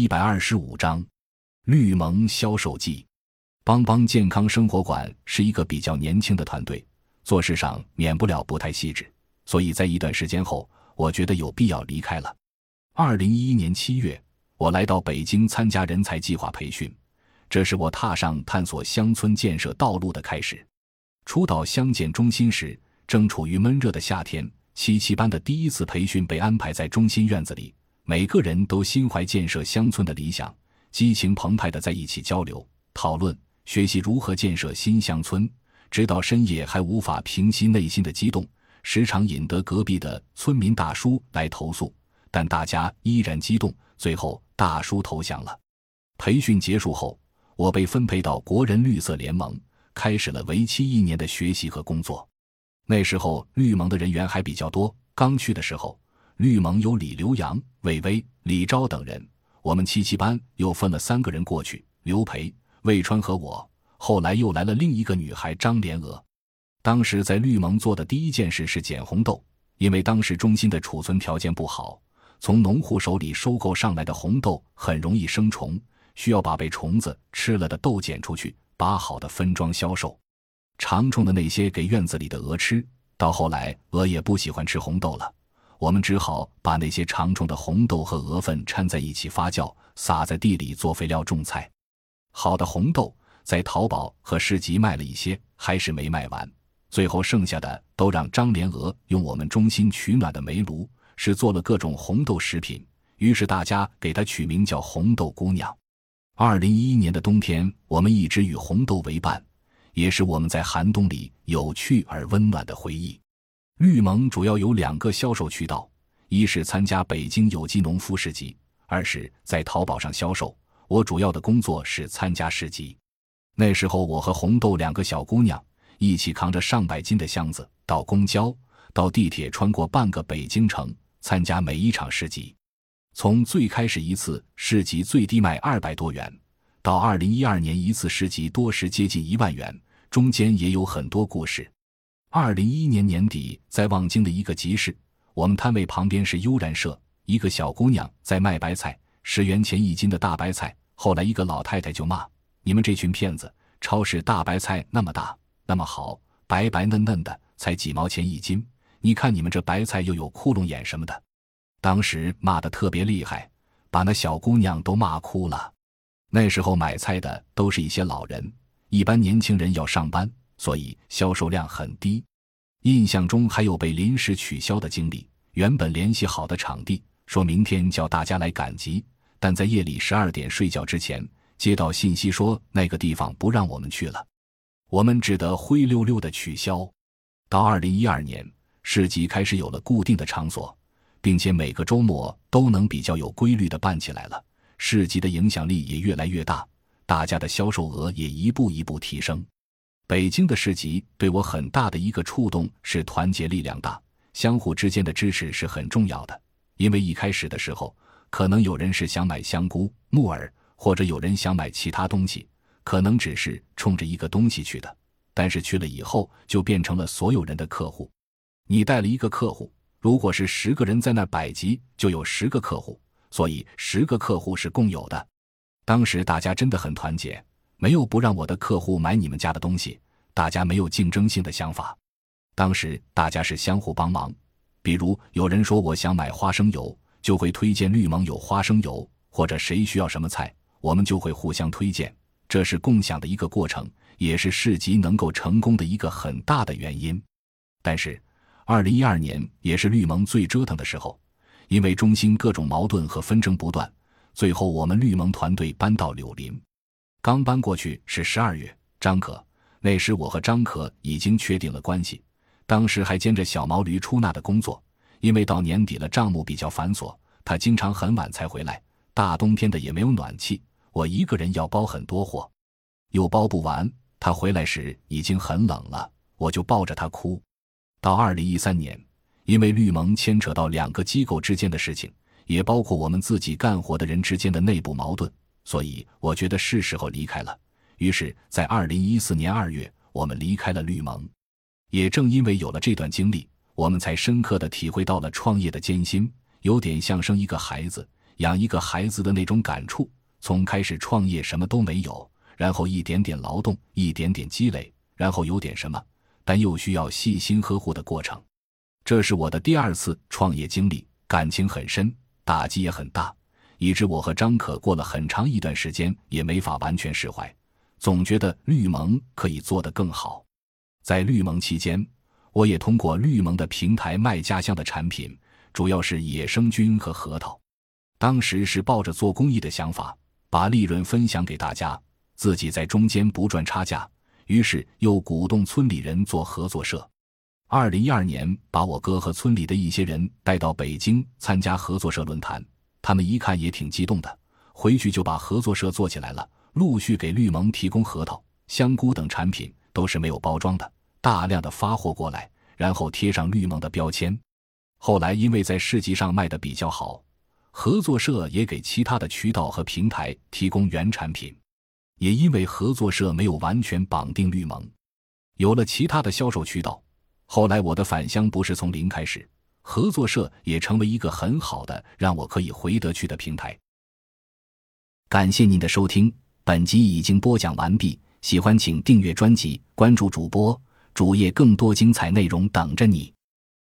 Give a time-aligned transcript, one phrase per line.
[0.00, 1.04] 一百二十五章，
[1.66, 3.04] 绿盟销售记。
[3.62, 6.82] 邦邦健康生活馆是一个比较年轻的团队，
[7.22, 9.12] 做事上免不了不太细致，
[9.44, 10.66] 所以在一段时间后，
[10.96, 12.34] 我觉得有必要离开了。
[12.94, 14.18] 二零一一年七月，
[14.56, 16.90] 我来到北京参加人才计划培训，
[17.50, 20.66] 这是我踏上探索乡村建设道路的开始。
[21.26, 22.74] 初到乡建中心时，
[23.06, 27.74] 正处于闷热的夏天，七七班的第一次培训被安排在中心院子里。
[28.04, 30.52] 每个人都心怀建设乡村的理想，
[30.90, 35.48] 激情澎湃地在一起交流、讨论、学习如何建设新乡村，
[35.90, 38.44] 直到深夜还无法平息内心的激动，
[38.82, 41.94] 时常引得隔壁的村民大叔来投诉，
[42.30, 43.72] 但大家依然激动。
[43.96, 45.56] 最后，大叔投降了。
[46.16, 47.20] 培训结束后，
[47.54, 49.54] 我被分配到国人绿色联盟，
[49.92, 52.26] 开始了为期一年的学习和工作。
[52.86, 55.99] 那时候，绿盟的人员还比较多，刚去的时候。
[56.40, 59.22] 绿盟有李刘洋、魏巍、李昭等人，
[59.60, 63.70] 我们七七班又分了三个人过去：刘培、魏川和我。
[63.98, 66.24] 后来又来了另一个女孩张莲娥。
[66.80, 69.44] 当时在绿盟做的第一件事是捡红豆，
[69.76, 72.00] 因为当时中心的储存条件不好，
[72.38, 75.78] 从农户手里收购上来的红豆很容易生虫，
[76.14, 80.18] 需要把被虫子吃了的豆捡出去，把好的分装销售。
[80.78, 82.82] 常种的那些给院子里的鹅吃，
[83.18, 85.34] 到后来鹅也不喜欢吃红豆了。
[85.80, 91.68] 我们只好把那些常种的红豆和鹅粪掺在一起发酵，撒在地里做肥料种菜。
[92.32, 96.46] 好的红豆在淘宝和市集卖了一些，还是没卖完。
[96.90, 102.86] 最后剩下的都让张莲娥用我们中心取暖的煤炉，是做了各种红豆食品。
[103.16, 105.74] 于是大家给她取名叫“红豆姑娘”。
[106.36, 109.42] 二零一一年的冬天，我们一直与红豆为伴，
[109.94, 113.18] 也是我们在寒冬里有趣而温暖的回忆。
[113.80, 115.88] 绿盟主要有两个销售渠道，
[116.28, 118.54] 一是参加北京有机农夫市集，
[118.86, 120.54] 二是在淘宝上销售。
[120.86, 122.94] 我主要的工作是参加市集。
[123.56, 125.58] 那时候，我和红豆两个小姑娘
[125.96, 128.54] 一起扛着上百斤的箱子，到公交、
[128.92, 132.54] 到地铁，穿过半个北京城，参加每一场市集。
[133.14, 136.30] 从最开始一次市集最低卖二百多元，
[136.82, 139.74] 到二零一二年一次市集多时接近一万元，
[140.10, 141.66] 中间也有很多故事。
[142.32, 144.96] 二零一一年年底，在望京的一个集市，
[145.34, 150.72] 我们摊位旁边是悠然社，一个小姑娘在卖白菜，十元钱一斤的大白菜。
[150.94, 152.24] 后来一个老太太就骂
[152.62, 153.52] ：“你们这群骗子！
[153.80, 155.36] 超市大白菜那么大，
[155.66, 158.64] 那么好，白白嫩嫩的，才几毛钱一斤。
[159.00, 161.22] 你看你们这白菜又有窟窿眼什么的。”
[161.82, 163.50] 当时骂得特别厉害，
[163.90, 165.72] 把那小姑娘都骂哭了。
[166.30, 168.52] 那时候买菜的都是一些老人，
[168.88, 170.30] 一般年轻人要上班。
[170.60, 172.22] 所以销售量很低，
[172.82, 175.26] 印象中还有被临时取消的经历。
[175.52, 179.02] 原本联系好的场地，说明天叫大家来赶集，
[179.38, 181.26] 但在夜里十二点睡觉之前，
[181.56, 184.22] 接到信息说那个地方不让我们去了，
[184.90, 186.86] 我们只得灰溜溜的取消。
[187.48, 188.46] 到二零一二年，
[188.82, 190.76] 市集开始有了固定的场所，
[191.22, 194.44] 并且每个周末都能比较有规律的办起来了，
[194.76, 196.68] 市集的影响力也越来越大，
[197.06, 199.42] 大家的销售额也一步一步提升。
[200.10, 206.42] 北京的市集对我很大的一个触动是团结力量大，相互之间的支持是很重要的。
[206.78, 207.96] 因为一开始的时候，
[208.28, 212.48] 可能有人是想买香菇、木耳，或者有人想买其他东西，
[212.82, 214.96] 可能只是冲着一个东西去的。
[215.32, 218.10] 但是去了以后，就变成了所有人的客户。
[218.66, 223.00] 你带了一个客户，如果是十个人在那摆集，就有十个客户，
[223.30, 225.28] 所以十个客户是共有的。
[225.84, 227.40] 当时大家真的很团结。
[227.80, 229.98] 没有不让我的客户买你们家的东西，
[230.34, 231.96] 大家没有竞争性的想法。
[232.54, 234.30] 当时大家是相互帮忙，
[234.82, 242.14] 比如有人说我想买花生油，就会推荐绿盟有花生油，或者谁需要什么菜，我们就会互相推荐。
[242.46, 247.20] 这是共享的一个过程，也是市集能够成功的一个很大的原因。
[247.80, 248.20] 但是，
[248.66, 251.18] 二零一二年也是绿盟最折腾的时候，
[251.68, 253.90] 因为中心各种矛盾和纷争不断，
[254.34, 256.60] 最后我们绿盟团队搬到柳林。
[257.22, 259.44] 刚搬过去是十二月，张可
[259.78, 262.22] 那时我和张可已经确定了关系，
[262.64, 264.82] 当时还兼着小毛驴出纳的工作，
[265.20, 267.14] 因为到年底了账目比较繁琐，
[267.44, 268.80] 他经常很晚才回来，
[269.12, 270.62] 大冬天的也没有暖气，
[270.92, 272.50] 我一个人要包很多货，
[273.10, 277.38] 又包不完，他回来时已经很冷了，我就抱着他哭。
[278.00, 278.98] 到二零一三年，
[279.44, 282.10] 因为绿盟牵扯到两个机构之间的事情，
[282.46, 285.30] 也包括我们自己干活的人之间的内部矛盾。
[285.70, 287.56] 所以我觉得是时候离开了。
[287.98, 291.24] 于是，在二零一四年二月，我们离开了绿盟。
[291.90, 296.28] 也正因为有了这段经历，我们才深刻的体会到了创业的艰辛，
[296.62, 298.04] 有点像生一个孩子，
[298.38, 300.10] 养一个孩子的那种感触。
[300.40, 306.04] 从开始创业什么都没有，然后一点点劳动，一点点积累，然后有点什么，
[306.44, 308.42] 但又需要细心呵护的过程。
[309.04, 312.12] 这是我的第二次创业经历，感情很深，
[312.44, 313.32] 打击也很大，
[313.80, 317.52] 以致我和张可过了很长一段时间也没法完全释怀，
[317.98, 320.44] 总觉得绿盟可以做得更好。
[321.02, 322.06] 在绿盟期间，
[322.52, 325.36] 我也通过绿盟的平台卖家乡的产品，
[325.72, 327.58] 主要是野生菌和核桃。
[328.18, 330.16] 当时是抱着做公益的想法。
[330.52, 331.96] 把利润分享给大家，
[332.34, 334.10] 自己在中间不赚差价。
[334.46, 337.08] 于是又鼓动村里人做合作社。
[337.68, 342.60] 二零一二年，把我哥和村里的一些人带到北京参加合作社论坛，
[343.02, 344.38] 他们一看也挺激动的，
[344.72, 354.38] 回去就把合作社做起来了，陆续给绿盟提供核桃、香菇等产品，都是没有包装的，大量的发货过来，然后贴上绿盟的标签。
[354.98, 357.22] 后来因为在市集上卖的比较好。
[357.72, 361.56] 合作社也给其他的渠道和平台提供原产品，
[362.18, 364.84] 也因为合作社没有完全绑定绿盟，
[365.56, 367.00] 有了其他的销售渠道。
[367.46, 369.48] 后来我的返乡不是从零开始，
[369.82, 373.76] 合作社也成为一个很好的让我可以回得去的平台。
[375.28, 376.32] 感谢您的收听，
[376.64, 378.18] 本集已经播讲完毕。
[378.42, 380.80] 喜欢请订阅专辑，关注主播
[381.12, 383.32] 主页，更多精彩内容等着你。